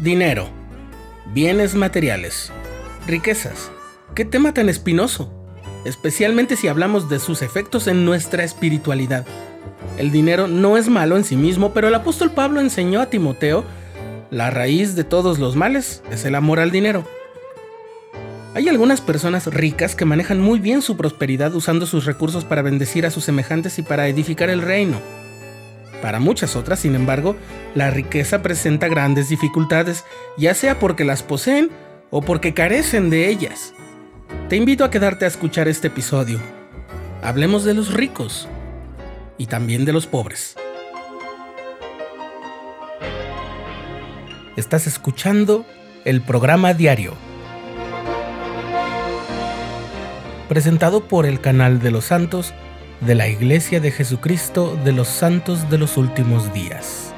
Dinero, 0.00 0.48
bienes 1.34 1.74
materiales, 1.74 2.50
riquezas. 3.06 3.70
¿Qué 4.14 4.24
tema 4.24 4.54
tan 4.54 4.70
espinoso? 4.70 5.30
Especialmente 5.84 6.56
si 6.56 6.68
hablamos 6.68 7.10
de 7.10 7.18
sus 7.18 7.42
efectos 7.42 7.86
en 7.86 8.06
nuestra 8.06 8.42
espiritualidad. 8.42 9.26
El 9.98 10.10
dinero 10.10 10.48
no 10.48 10.78
es 10.78 10.88
malo 10.88 11.18
en 11.18 11.24
sí 11.24 11.36
mismo, 11.36 11.74
pero 11.74 11.88
el 11.88 11.94
apóstol 11.94 12.30
Pablo 12.30 12.62
enseñó 12.62 13.02
a 13.02 13.10
Timoteo, 13.10 13.62
la 14.30 14.48
raíz 14.48 14.96
de 14.96 15.04
todos 15.04 15.38
los 15.38 15.54
males 15.54 16.02
es 16.10 16.24
el 16.24 16.34
amor 16.34 16.60
al 16.60 16.70
dinero. 16.70 17.04
Hay 18.54 18.70
algunas 18.70 19.02
personas 19.02 19.48
ricas 19.48 19.94
que 19.94 20.06
manejan 20.06 20.40
muy 20.40 20.60
bien 20.60 20.80
su 20.80 20.96
prosperidad 20.96 21.54
usando 21.54 21.84
sus 21.84 22.06
recursos 22.06 22.46
para 22.46 22.62
bendecir 22.62 23.04
a 23.04 23.10
sus 23.10 23.24
semejantes 23.24 23.78
y 23.78 23.82
para 23.82 24.08
edificar 24.08 24.48
el 24.48 24.62
reino. 24.62 24.98
Para 26.02 26.18
muchas 26.18 26.56
otras, 26.56 26.80
sin 26.80 26.94
embargo, 26.94 27.36
la 27.74 27.90
riqueza 27.90 28.42
presenta 28.42 28.88
grandes 28.88 29.28
dificultades, 29.28 30.04
ya 30.38 30.54
sea 30.54 30.78
porque 30.78 31.04
las 31.04 31.22
poseen 31.22 31.70
o 32.10 32.22
porque 32.22 32.54
carecen 32.54 33.10
de 33.10 33.28
ellas. 33.28 33.74
Te 34.48 34.56
invito 34.56 34.84
a 34.84 34.90
quedarte 34.90 35.26
a 35.26 35.28
escuchar 35.28 35.68
este 35.68 35.88
episodio. 35.88 36.40
Hablemos 37.22 37.64
de 37.64 37.74
los 37.74 37.92
ricos 37.92 38.48
y 39.36 39.46
también 39.46 39.84
de 39.84 39.92
los 39.92 40.06
pobres. 40.06 40.56
Estás 44.56 44.86
escuchando 44.86 45.64
el 46.04 46.22
programa 46.22 46.74
diario, 46.74 47.14
presentado 50.48 51.04
por 51.04 51.26
el 51.26 51.40
canal 51.40 51.80
de 51.80 51.90
los 51.90 52.06
santos 52.06 52.52
de 53.00 53.14
la 53.14 53.28
Iglesia 53.28 53.80
de 53.80 53.90
Jesucristo 53.90 54.78
de 54.84 54.92
los 54.92 55.08
Santos 55.08 55.70
de 55.70 55.78
los 55.78 55.96
Últimos 55.96 56.52
Días. 56.52 57.14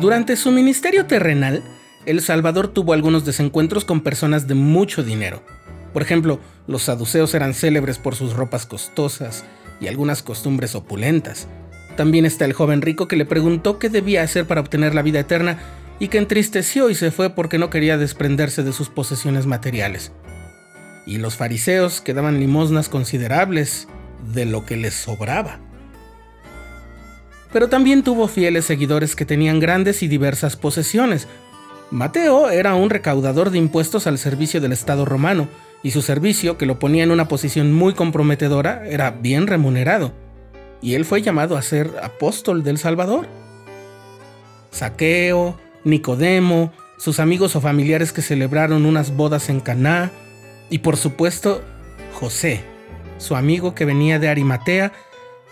Durante 0.00 0.36
su 0.36 0.50
ministerio 0.50 1.06
terrenal, 1.06 1.62
El 2.04 2.20
Salvador 2.20 2.68
tuvo 2.68 2.92
algunos 2.92 3.24
desencuentros 3.24 3.84
con 3.84 4.00
personas 4.02 4.48
de 4.48 4.54
mucho 4.54 5.04
dinero. 5.04 5.42
Por 5.92 6.02
ejemplo, 6.02 6.40
los 6.66 6.82
saduceos 6.82 7.32
eran 7.32 7.54
célebres 7.54 7.98
por 7.98 8.16
sus 8.16 8.34
ropas 8.34 8.66
costosas 8.66 9.44
y 9.80 9.86
algunas 9.86 10.22
costumbres 10.22 10.74
opulentas. 10.74 11.46
También 11.96 12.26
está 12.26 12.44
el 12.44 12.52
joven 12.52 12.82
rico 12.82 13.08
que 13.08 13.16
le 13.16 13.24
preguntó 13.24 13.78
qué 13.78 13.88
debía 13.88 14.22
hacer 14.22 14.46
para 14.46 14.60
obtener 14.60 14.94
la 14.94 15.02
vida 15.02 15.20
eterna 15.20 15.58
y 15.98 16.08
que 16.08 16.18
entristeció 16.18 16.90
y 16.90 16.94
se 16.94 17.10
fue 17.10 17.30
porque 17.30 17.58
no 17.58 17.70
quería 17.70 17.96
desprenderse 17.98 18.62
de 18.62 18.72
sus 18.72 18.88
posesiones 18.88 19.46
materiales. 19.46 20.12
Y 21.06 21.18
los 21.18 21.36
fariseos 21.36 22.00
que 22.00 22.14
daban 22.14 22.40
limosnas 22.40 22.88
considerables 22.88 23.88
de 24.32 24.46
lo 24.46 24.64
que 24.64 24.76
les 24.76 24.94
sobraba 24.94 25.60
pero 27.54 27.68
también 27.68 28.02
tuvo 28.02 28.26
fieles 28.26 28.64
seguidores 28.64 29.14
que 29.14 29.24
tenían 29.24 29.60
grandes 29.60 30.02
y 30.02 30.08
diversas 30.08 30.56
posesiones. 30.56 31.28
Mateo 31.92 32.50
era 32.50 32.74
un 32.74 32.90
recaudador 32.90 33.50
de 33.50 33.58
impuestos 33.58 34.08
al 34.08 34.18
servicio 34.18 34.60
del 34.60 34.72
Estado 34.72 35.04
romano, 35.04 35.46
y 35.80 35.92
su 35.92 36.02
servicio, 36.02 36.58
que 36.58 36.66
lo 36.66 36.80
ponía 36.80 37.04
en 37.04 37.12
una 37.12 37.28
posición 37.28 37.72
muy 37.72 37.94
comprometedora, 37.94 38.84
era 38.88 39.12
bien 39.12 39.46
remunerado, 39.46 40.12
y 40.84 40.96
él 40.96 41.06
fue 41.06 41.22
llamado 41.22 41.56
a 41.56 41.62
ser 41.62 41.90
apóstol 42.02 42.62
del 42.62 42.76
Salvador. 42.76 43.26
Saqueo, 44.70 45.58
Nicodemo, 45.82 46.74
sus 46.98 47.20
amigos 47.20 47.56
o 47.56 47.62
familiares 47.62 48.12
que 48.12 48.20
celebraron 48.20 48.84
unas 48.84 49.16
bodas 49.16 49.48
en 49.48 49.60
Caná, 49.60 50.10
y 50.68 50.80
por 50.80 50.98
supuesto, 50.98 51.62
José, 52.12 52.60
su 53.16 53.34
amigo 53.34 53.74
que 53.74 53.86
venía 53.86 54.18
de 54.18 54.28
Arimatea 54.28 54.92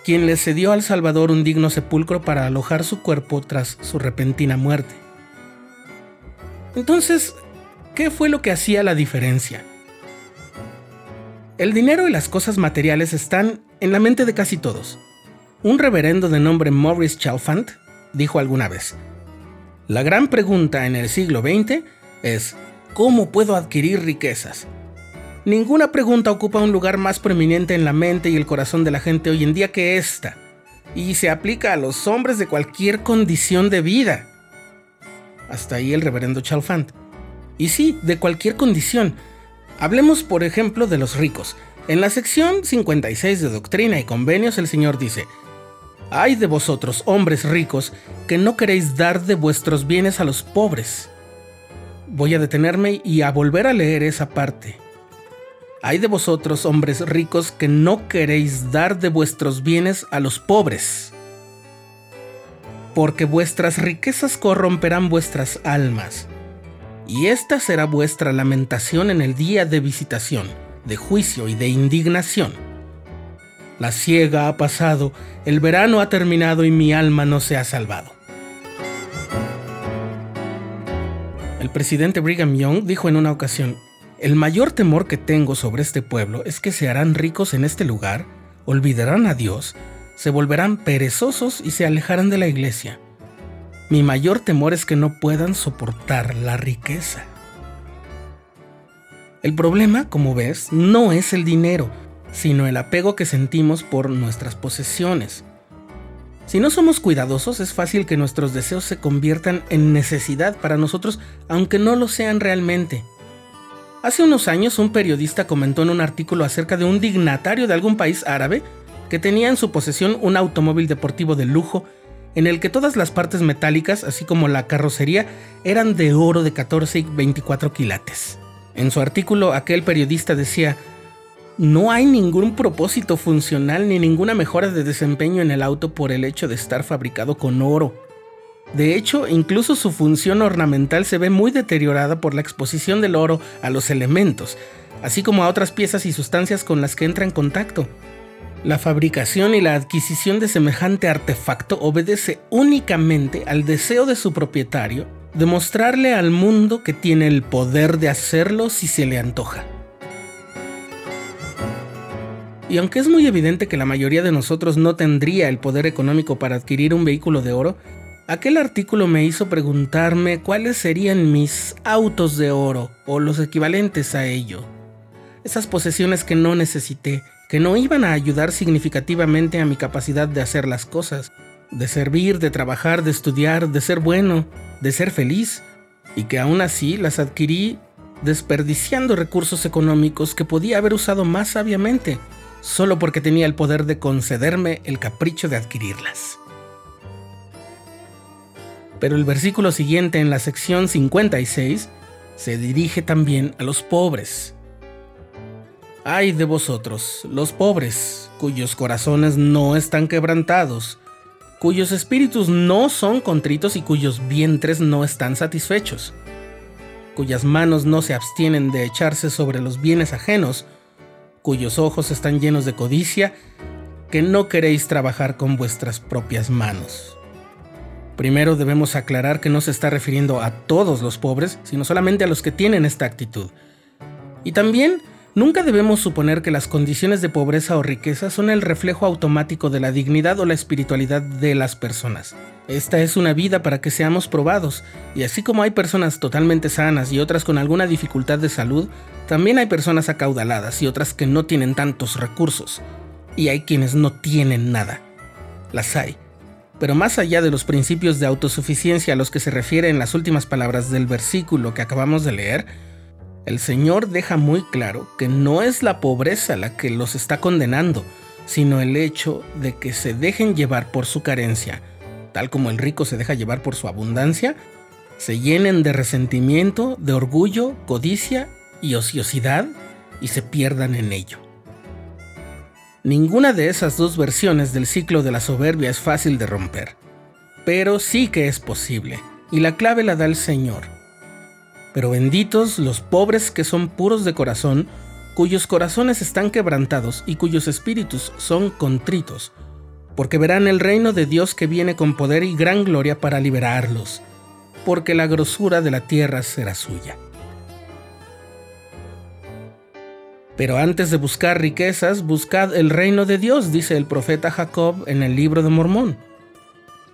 quien 0.05 0.27
le 0.27 0.37
cedió 0.37 0.73
al 0.73 0.83
Salvador 0.83 1.31
un 1.31 1.45
digno 1.45 1.71
sepulcro 1.71 2.21
para 2.21 2.47
alojar 2.47 2.85
su 2.85 3.01
cuerpo 3.01 3.41
tras 3.41 3.79
su 3.81 3.99
repentina 3.99 4.59
muerte. 4.59 4.95
Entonces, 6.77 7.35
¿qué 7.95 8.11
fue 8.11 8.29
lo 8.29 8.43
que 8.43 8.51
hacía 8.51 8.83
la 8.83 8.95
diferencia? 8.95 9.65
El 11.57 11.73
dinero 11.73 12.07
y 12.07 12.13
las 12.13 12.29
cosas 12.29 12.59
materiales 12.59 13.15
están 13.15 13.63
en 13.81 13.93
la 13.93 14.01
mente 14.01 14.27
de 14.27 14.35
casi 14.35 14.59
todos. 14.59 14.99
Un 15.65 15.79
reverendo 15.79 16.29
de 16.29 16.41
nombre 16.41 16.73
Maurice 16.73 17.17
Chalfant 17.17 17.71
dijo 18.13 18.41
alguna 18.41 18.67
vez, 18.67 18.97
la 19.87 20.03
gran 20.03 20.27
pregunta 20.27 20.87
en 20.87 20.97
el 20.97 21.09
siglo 21.09 21.41
XX 21.41 21.85
es, 22.25 22.57
¿cómo 22.95 23.31
puedo 23.31 23.55
adquirir 23.55 24.01
riquezas? 24.01 24.67
Ninguna 25.45 25.93
pregunta 25.93 26.33
ocupa 26.33 26.61
un 26.61 26.73
lugar 26.73 26.97
más 26.97 27.21
prominente 27.21 27.75
en 27.77 27.85
la 27.85 27.93
mente 27.93 28.29
y 28.29 28.35
el 28.35 28.45
corazón 28.45 28.83
de 28.83 28.91
la 28.91 28.99
gente 28.99 29.31
hoy 29.31 29.45
en 29.45 29.55
día 29.55 29.71
que 29.71 29.97
esta, 29.99 30.37
y 30.97 31.15
se 31.15 31.31
aplica 31.31 31.73
a 31.73 31.77
los 31.77 32.09
hombres 32.09 32.39
de 32.39 32.49
cualquier 32.49 33.05
condición 33.05 33.71
de 33.71 33.83
vida. 33.83 34.27
Hasta 35.49 35.77
ahí 35.77 35.93
el 35.93 36.01
reverendo 36.01 36.41
Chalfant. 36.41 36.91
Y 37.57 37.69
sí, 37.69 37.97
de 38.03 38.19
cualquier 38.19 38.57
condición. 38.57 39.15
Hablemos, 39.79 40.25
por 40.25 40.43
ejemplo, 40.43 40.89
de 40.89 40.99
los 40.99 41.17
ricos. 41.17 41.57
En 41.87 42.01
la 42.01 42.11
sección 42.11 42.65
56 42.65 43.41
de 43.41 43.49
Doctrina 43.49 44.01
y 44.01 44.05
Convenios 44.05 44.59
el 44.59 44.69
Señor 44.69 44.99
dice, 44.99 45.27
Hay 46.15 46.35
de 46.35 46.47
vosotros, 46.47 47.03
hombres 47.07 47.43
ricos, 47.45 47.95
que 48.29 48.37
no 48.37 48.55
queréis 48.55 48.99
dar 48.99 49.23
de 49.23 49.35
vuestros 49.35 49.87
bienes 49.87 50.21
a 50.21 50.25
los 50.25 50.43
pobres. 50.43 51.09
Voy 52.07 52.35
a 52.35 52.39
detenerme 52.39 53.01
y 53.03 53.23
a 53.23 53.33
volver 53.33 53.67
a 53.67 53.73
leer 53.73 54.03
esa 54.03 54.29
parte. 54.29 54.77
Hay 55.81 55.97
de 55.97 56.09
vosotros, 56.09 56.67
hombres 56.67 57.01
ricos, 57.01 57.51
que 57.51 57.67
no 57.67 58.09
queréis 58.09 58.71
dar 58.71 58.99
de 58.99 59.09
vuestros 59.09 59.63
bienes 59.63 60.07
a 60.11 60.21
los 60.21 60.39
pobres, 60.39 61.15
porque 62.95 63.25
vuestras 63.25 63.79
riquezas 63.79 64.37
corromperán 64.37 65.09
vuestras 65.09 65.61
almas, 65.65 66.29
y 67.09 67.29
esta 67.29 67.59
será 67.59 67.87
vuestra 67.87 68.35
lamentación 68.35 69.11
en 69.11 69.23
el 69.23 69.35
día 69.35 69.65
de 69.65 69.81
visitación, 69.81 70.47
de 70.85 70.97
juicio 70.97 71.49
y 71.49 71.55
de 71.55 71.69
indignación. 71.69 72.72
La 73.83 73.91
ciega 73.91 74.47
ha 74.47 74.57
pasado, 74.57 75.13
el 75.45 75.59
verano 75.59 76.01
ha 76.01 76.09
terminado 76.09 76.65
y 76.65 76.71
mi 76.71 76.93
alma 76.93 77.25
no 77.25 77.41
se 77.41 77.57
ha 77.57 77.65
salvado. 77.65 78.13
El 81.59 81.69
presidente 81.69 82.21
Brigham 82.21 82.55
Young 82.55 82.85
dijo 82.85 83.09
en 83.09 83.17
una 83.17 83.33
ocasión, 83.33 83.77
el 84.21 84.37
mayor 84.37 84.71
temor 84.71 85.09
que 85.09 85.17
tengo 85.17 85.57
sobre 85.57 85.83
este 85.83 86.01
pueblo 86.01 86.45
es 86.45 86.61
que 86.61 86.71
se 86.71 86.89
harán 86.89 87.17
ricos 87.17 87.55
en 87.55 87.65
este 87.65 87.85
lugar, 87.85 88.25
olvidarán 88.67 89.27
a 89.27 89.35
Dios, 89.35 89.75
se 90.15 90.31
volverán 90.31 90.77
perezosos 90.77 91.61
y 91.61 91.73
se 91.73 91.85
alejarán 91.85 92.31
de 92.31 92.39
la 92.39 92.47
iglesia. 92.47 93.01
Mi 93.91 94.05
mayor 94.05 94.39
temor 94.39 94.75
es 94.75 94.87
que 94.87 94.95
no 94.95 95.19
puedan 95.19 95.57
soportar 95.57 96.37
la 96.37 96.57
riqueza. 96.57 97.25
El 99.43 99.57
problema, 99.57 100.09
como 100.09 100.37
ves, 100.37 100.69
no 100.71 101.11
es 101.11 101.33
el 101.33 101.43
dinero, 101.43 101.91
sino 102.33 102.67
el 102.67 102.77
apego 102.77 103.15
que 103.15 103.27
sentimos 103.27 103.83
por 103.83 104.11
nuestras 104.11 104.55
posesiones. 104.57 105.45
Si 106.47 106.59
no 106.59 106.71
somos 106.71 106.99
cuidadosos, 106.99 107.61
es 107.61 107.73
fácil 107.73 108.05
que 108.05 108.17
nuestros 108.17 108.53
deseos 108.53 108.85
se 108.85 108.97
conviertan 108.97 109.63
en 109.71 109.93
necesidad 109.93 110.57
para 110.57 110.77
nosotros, 110.77 111.21
aunque 111.49 111.79
no 111.79 111.95
lo 111.95 112.09
sean 112.09 112.41
realmente. 112.41 113.05
Hace 114.03 114.25
unos 114.25 114.49
años 114.49 114.79
un 114.81 114.91
periodista 114.93 115.47
comentó 115.47 115.83
en 115.83 115.91
un 115.91 116.01
artículo 116.01 116.45
acerca 116.45 116.77
de 116.77 116.85
un 116.85 117.01
dignatario 117.01 117.69
de 117.69 117.75
algún 117.75 117.97
país 117.97 118.27
árabe 118.27 118.63
que 119.09 119.21
tenía 119.21 119.49
en 119.49 119.57
su 119.57 119.71
posesión 119.71 120.19
un 120.21 120.37
automóvil 120.37 120.89
deportivo 120.89 121.37
de 121.37 121.47
lujo 121.47 121.85
en 122.35 122.47
el 122.47 122.61
que 122.61 122.71
todas 122.71 122.97
las 122.97 123.11
partes 123.11 123.43
metálicas, 123.43 124.05
así 124.05 124.25
como 124.25 124.49
la 124.49 124.67
carrocería, 124.67 125.27
eran 125.65 125.97
de 125.97 126.15
oro 126.15 126.43
de 126.43 126.53
14 126.53 127.01
y 127.01 127.03
24 127.03 127.73
quilates. 127.73 128.39
En 128.75 128.91
su 128.91 129.01
artículo 129.01 129.53
aquel 129.53 129.83
periodista 129.83 130.35
decía, 130.35 130.77
no 131.59 131.91
hay 131.91 132.07
ningún 132.07 132.57
propósito 132.57 133.17
funcional 133.17 133.89
ni 133.89 133.99
ninguna 133.99 134.35
mejora 134.35 134.69
de 134.69 134.85
desempeño 134.85 135.43
en 135.43 135.51
el 135.51 135.63
auto 135.63 135.95
por 135.95 136.13
el 136.13 136.25
hecho 136.25 136.49
de 136.49 136.55
estar 136.55 136.83
fabricado 136.83 137.37
con 137.37 137.61
oro. 137.63 137.95
De 138.75 138.97
hecho, 138.97 139.29
incluso 139.29 139.77
su 139.77 139.93
función 139.93 140.41
ornamental 140.41 141.05
se 141.05 141.19
ve 141.19 141.29
muy 141.29 141.51
deteriorada 141.51 142.21
por 142.21 142.35
la 142.35 142.41
exposición 142.41 143.01
del 143.01 143.17
oro 143.17 143.41
a 143.61 143.69
los 143.69 143.91
elementos, 143.91 144.57
así 145.03 145.23
como 145.23 145.45
a 145.45 145.49
otras 145.49 145.73
piezas 145.73 146.07
y 146.07 146.13
sustancias 146.13 146.65
con 146.65 146.81
las 146.81 146.97
que 146.97 147.05
entra 147.05 147.25
en 147.25 147.31
contacto. 147.31 147.87
La 148.65 148.79
fabricación 148.79 149.55
y 149.55 149.61
la 149.61 149.75
adquisición 149.75 150.39
de 150.41 150.49
semejante 150.49 151.09
artefacto 151.09 151.79
obedece 151.81 152.39
únicamente 152.49 153.43
al 153.47 153.65
deseo 153.65 154.07
de 154.07 154.17
su 154.17 154.33
propietario 154.33 155.07
de 155.35 155.47
mostrarle 155.47 156.15
al 156.15 156.31
mundo 156.31 156.83
que 156.83 156.93
tiene 156.93 157.27
el 157.27 157.43
poder 157.43 157.99
de 157.99 158.09
hacerlo 158.09 158.71
si 158.71 158.87
se 158.87 159.05
le 159.07 159.19
antoja. 159.19 159.65
Y 162.69 162.79
aunque 162.79 163.01
es 163.01 163.09
muy 163.09 163.27
evidente 163.27 163.69
que 163.69 163.77
la 163.77 163.85
mayoría 163.85 164.23
de 164.23 164.33
nosotros 164.33 164.77
no 164.77 164.97
tendría 164.97 165.49
el 165.49 165.59
poder 165.59 165.87
económico 165.87 166.39
para 166.39 166.57
adquirir 166.57 166.95
un 166.95 167.05
vehículo 167.05 167.43
de 167.43 167.53
oro, 167.53 167.77
Aquel 168.29 168.57
artículo 168.57 169.09
me 169.09 169.25
hizo 169.25 169.49
preguntarme 169.49 170.41
cuáles 170.41 170.77
serían 170.77 171.33
mis 171.33 171.75
autos 171.83 172.37
de 172.37 172.53
oro 172.53 172.91
o 173.05 173.19
los 173.19 173.41
equivalentes 173.41 174.15
a 174.15 174.27
ello. 174.27 174.65
esas 175.45 175.67
posesiones 175.67 176.23
que 176.23 176.37
no 176.37 176.55
necesité, 176.55 177.25
que 177.49 177.59
no 177.59 177.77
iban 177.77 178.05
a 178.05 178.13
ayudar 178.13 178.53
significativamente 178.53 179.61
a 179.61 179.67
mi 179.67 179.75
capacidad 179.75 180.29
de 180.29 180.41
hacer 180.41 180.69
las 180.69 180.87
cosas, 180.87 181.33
de 181.73 181.89
servir, 181.89 182.39
de 182.39 182.51
trabajar, 182.51 183.03
de 183.03 183.11
estudiar, 183.11 183.69
de 183.69 183.81
ser 183.81 183.99
bueno, 183.99 184.47
de 184.81 184.93
ser 184.93 185.11
feliz, 185.11 185.65
y 186.15 186.25
que 186.25 186.39
aún 186.39 186.61
así 186.61 186.97
las 186.97 187.19
adquirí 187.19 187.79
desperdiciando 188.23 189.17
recursos 189.17 189.67
económicos 189.67 190.37
que 190.37 190.45
podía 190.45 190.79
haber 190.79 190.95
usado 190.95 191.25
más 191.25 191.49
sabiamente, 191.49 192.19
solo 192.63 192.99
porque 192.99 193.21
tenía 193.21 193.45
el 193.45 193.55
poder 193.55 193.85
de 193.85 193.99
concederme 193.99 194.81
el 194.85 194.99
capricho 194.99 195.51
de 195.51 195.57
adquirirlas. 195.57 196.39
Pero 198.99 199.17
el 199.17 199.25
versículo 199.25 199.73
siguiente 199.73 200.21
en 200.21 200.31
la 200.31 200.39
sección 200.39 200.89
56 200.89 201.91
se 202.37 202.57
dirige 202.57 203.03
también 203.03 203.55
a 203.59 203.65
los 203.65 203.83
pobres. 203.83 204.55
Ay 206.05 206.33
de 206.33 206.45
vosotros, 206.45 207.27
los 207.31 207.53
pobres, 207.53 208.31
cuyos 208.39 208.75
corazones 208.77 209.37
no 209.37 209.77
están 209.77 210.07
quebrantados, 210.09 210.99
cuyos 211.59 211.93
espíritus 211.93 212.49
no 212.49 212.89
son 212.89 213.21
contritos 213.21 213.77
y 213.77 213.83
cuyos 213.83 214.21
vientres 214.29 214.81
no 214.81 215.05
están 215.05 215.35
satisfechos, 215.37 216.15
cuyas 217.15 217.45
manos 217.45 217.85
no 217.85 218.03
se 218.03 218.15
abstienen 218.15 218.71
de 218.71 218.85
echarse 218.85 219.31
sobre 219.31 219.61
los 219.61 219.81
bienes 219.81 220.13
ajenos, 220.13 220.65
cuyos 221.43 221.79
ojos 221.79 222.11
están 222.11 222.41
llenos 222.41 222.65
de 222.65 222.75
codicia, 222.75 223.35
que 224.11 224.23
no 224.23 224.49
queréis 224.49 224.87
trabajar 224.89 225.37
con 225.37 225.57
vuestras 225.57 226.01
propias 226.01 226.51
manos. 226.51 227.19
Primero 228.17 228.57
debemos 228.57 228.95
aclarar 228.95 229.41
que 229.41 229.49
no 229.51 229.61
se 229.61 229.71
está 229.71 229.91
refiriendo 229.91 230.41
a 230.41 230.51
todos 230.51 231.03
los 231.03 231.19
pobres, 231.19 231.59
sino 231.65 231.85
solamente 231.85 232.25
a 232.25 232.29
los 232.29 232.43
que 232.43 232.53
tienen 232.53 232.85
esta 232.85 233.05
actitud. 233.05 233.51
Y 234.45 234.53
también 234.53 235.03
Nunca 235.35 235.63
debemos 235.63 236.01
suponer 236.01 236.43
que 236.43 236.51
las 236.51 236.69
condiciones 236.69 237.23
de 237.23 237.31
pobreza 237.31 237.79
o 237.79 237.83
riqueza 237.83 238.29
son 238.29 238.51
el 238.51 238.61
reflejo 238.61 239.07
automático 239.07 239.71
de 239.71 239.81
la 239.81 239.91
dignidad 239.91 240.39
o 240.39 240.45
la 240.45 240.53
espiritualidad 240.53 241.23
de 241.23 241.55
las 241.55 241.75
personas. 241.75 242.37
Esta 242.69 243.01
es 243.01 243.17
una 243.17 243.33
vida 243.33 243.63
para 243.63 243.81
que 243.81 243.91
seamos 243.91 244.29
probados, 244.29 244.85
y 245.15 245.25
así 245.25 245.43
como 245.43 245.63
hay 245.63 245.73
personas 245.73 246.21
totalmente 246.21 246.69
sanas 246.69 247.13
y 247.13 247.19
otras 247.19 247.45
con 247.45 247.59
alguna 247.59 247.87
dificultad 247.87 248.39
de 248.39 248.49
salud, 248.49 248.89
también 249.27 249.59
hay 249.59 249.67
personas 249.67 250.09
acaudaladas 250.09 250.81
y 250.81 250.87
otras 250.87 251.13
que 251.13 251.27
no 251.27 251.45
tienen 251.45 251.75
tantos 251.75 252.21
recursos, 252.21 252.81
y 253.37 253.49
hay 253.49 253.63
quienes 253.63 253.95
no 253.95 254.13
tienen 254.13 254.71
nada. 254.71 255.01
Las 255.73 255.97
hay. 255.97 256.17
Pero 256.79 256.95
más 256.95 257.19
allá 257.19 257.43
de 257.43 257.51
los 257.51 257.65
principios 257.65 258.21
de 258.21 258.27
autosuficiencia 258.27 259.15
a 259.15 259.17
los 259.17 259.31
que 259.31 259.41
se 259.41 259.51
refiere 259.51 259.89
en 259.89 259.99
las 259.99 260.15
últimas 260.15 260.47
palabras 260.47 260.91
del 260.91 261.07
versículo 261.07 261.75
que 261.75 261.83
acabamos 261.83 262.25
de 262.25 262.33
leer, 262.33 262.67
el 263.45 263.59
Señor 263.59 264.09
deja 264.09 264.37
muy 264.37 264.63
claro 264.63 265.09
que 265.19 265.27
no 265.27 265.63
es 265.63 265.83
la 265.83 266.01
pobreza 266.01 266.57
la 266.57 266.77
que 266.77 266.91
los 266.91 267.17
está 267.17 267.41
condenando, 267.41 268.05
sino 268.47 268.81
el 268.81 268.97
hecho 268.97 269.43
de 269.61 269.77
que 269.77 269.93
se 269.93 270.15
dejen 270.15 270.55
llevar 270.55 270.93
por 270.93 271.07
su 271.07 271.23
carencia, 271.23 271.83
tal 272.33 272.51
como 272.51 272.71
el 272.71 272.79
rico 272.79 273.05
se 273.05 273.17
deja 273.17 273.35
llevar 273.35 273.63
por 273.63 273.75
su 273.75 273.89
abundancia, 273.89 274.57
se 275.19 275.39
llenen 275.39 275.83
de 275.83 275.93
resentimiento, 275.93 276.97
de 276.99 277.13
orgullo, 277.13 277.75
codicia 277.87 278.49
y 278.81 278.95
ociosidad 278.95 279.67
y 280.21 280.29
se 280.29 280.43
pierdan 280.43 280.95
en 280.95 281.13
ello. 281.13 281.39
Ninguna 283.05 283.53
de 283.53 283.69
esas 283.69 283.97
dos 283.97 284.17
versiones 284.17 284.73
del 284.73 284.87
ciclo 284.87 285.23
de 285.23 285.33
la 285.33 285.41
soberbia 285.41 285.91
es 285.91 285.99
fácil 285.99 286.39
de 286.39 286.47
romper, 286.47 286.97
pero 287.65 287.99
sí 287.99 288.29
que 288.29 288.49
es 288.49 288.61
posible, 288.61 289.21
y 289.51 289.61
la 289.61 289.77
clave 289.77 290.03
la 290.03 290.17
da 290.17 290.25
el 290.25 290.37
Señor 290.37 291.03
pero 291.93 292.11
benditos 292.11 292.79
los 292.79 293.01
pobres 293.01 293.51
que 293.51 293.65
son 293.65 293.89
puros 293.89 294.25
de 294.25 294.35
corazón, 294.35 294.89
cuyos 295.35 295.67
corazones 295.67 296.23
están 296.23 296.51
quebrantados 296.51 297.23
y 297.27 297.37
cuyos 297.37 297.69
espíritus 297.69 298.33
son 298.39 298.71
contritos, 298.71 299.53
porque 300.17 300.39
verán 300.39 300.69
el 300.69 300.81
reino 300.81 301.13
de 301.13 301.27
Dios 301.27 301.55
que 301.55 301.67
viene 301.67 301.97
con 301.97 302.17
poder 302.17 302.43
y 302.43 302.55
gran 302.55 302.85
gloria 302.85 303.19
para 303.19 303.41
liberarlos, 303.41 304.23
porque 304.85 305.15
la 305.15 305.27
grosura 305.27 305.81
de 305.81 305.91
la 305.91 306.07
tierra 306.07 306.43
será 306.43 306.75
suya. 306.75 307.17
Pero 310.57 310.77
antes 310.77 311.11
de 311.11 311.17
buscar 311.17 311.61
riquezas, 311.61 312.23
buscad 312.23 312.77
el 312.77 312.91
reino 312.91 313.25
de 313.25 313.39
Dios, 313.39 313.73
dice 313.73 313.97
el 313.97 314.07
profeta 314.07 314.51
Jacob 314.51 315.05
en 315.07 315.23
el 315.23 315.35
libro 315.35 315.63
de 315.63 315.71
Mormón. 315.71 316.17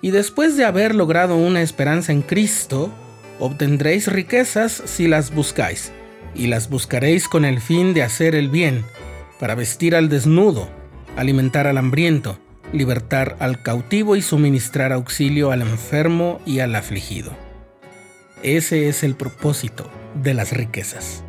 Y 0.03 0.11
después 0.11 0.57
de 0.57 0.65
haber 0.65 0.95
logrado 0.95 1.37
una 1.37 1.63
esperanza 1.63 2.13
en 2.13 2.23
Cristo, 2.23 2.93
Obtendréis 3.41 4.09
riquezas 4.09 4.83
si 4.85 5.07
las 5.07 5.33
buscáis, 5.33 5.93
y 6.35 6.49
las 6.49 6.69
buscaréis 6.69 7.29
con 7.29 7.45
el 7.45 7.61
fin 7.61 7.95
de 7.95 8.03
hacer 8.03 8.35
el 8.35 8.49
bien, 8.49 8.85
para 9.39 9.55
vestir 9.55 9.95
al 9.95 10.09
desnudo, 10.09 10.69
alimentar 11.17 11.69
al 11.69 11.79
hambriento, 11.79 12.41
libertar 12.73 13.37
al 13.41 13.63
cautivo 13.63 14.17
y 14.17 14.23
suministrar 14.23 14.93
auxilio 14.93 15.51
al 15.51 15.63
enfermo 15.63 16.41
y 16.47 16.61
al 16.61 16.75
afligido. 16.75 17.33
Ese 18.43 18.89
es 18.89 19.03
el 19.03 19.15
propósito 19.15 19.91
de 20.23 20.35
las 20.35 20.53
riquezas. 20.53 21.25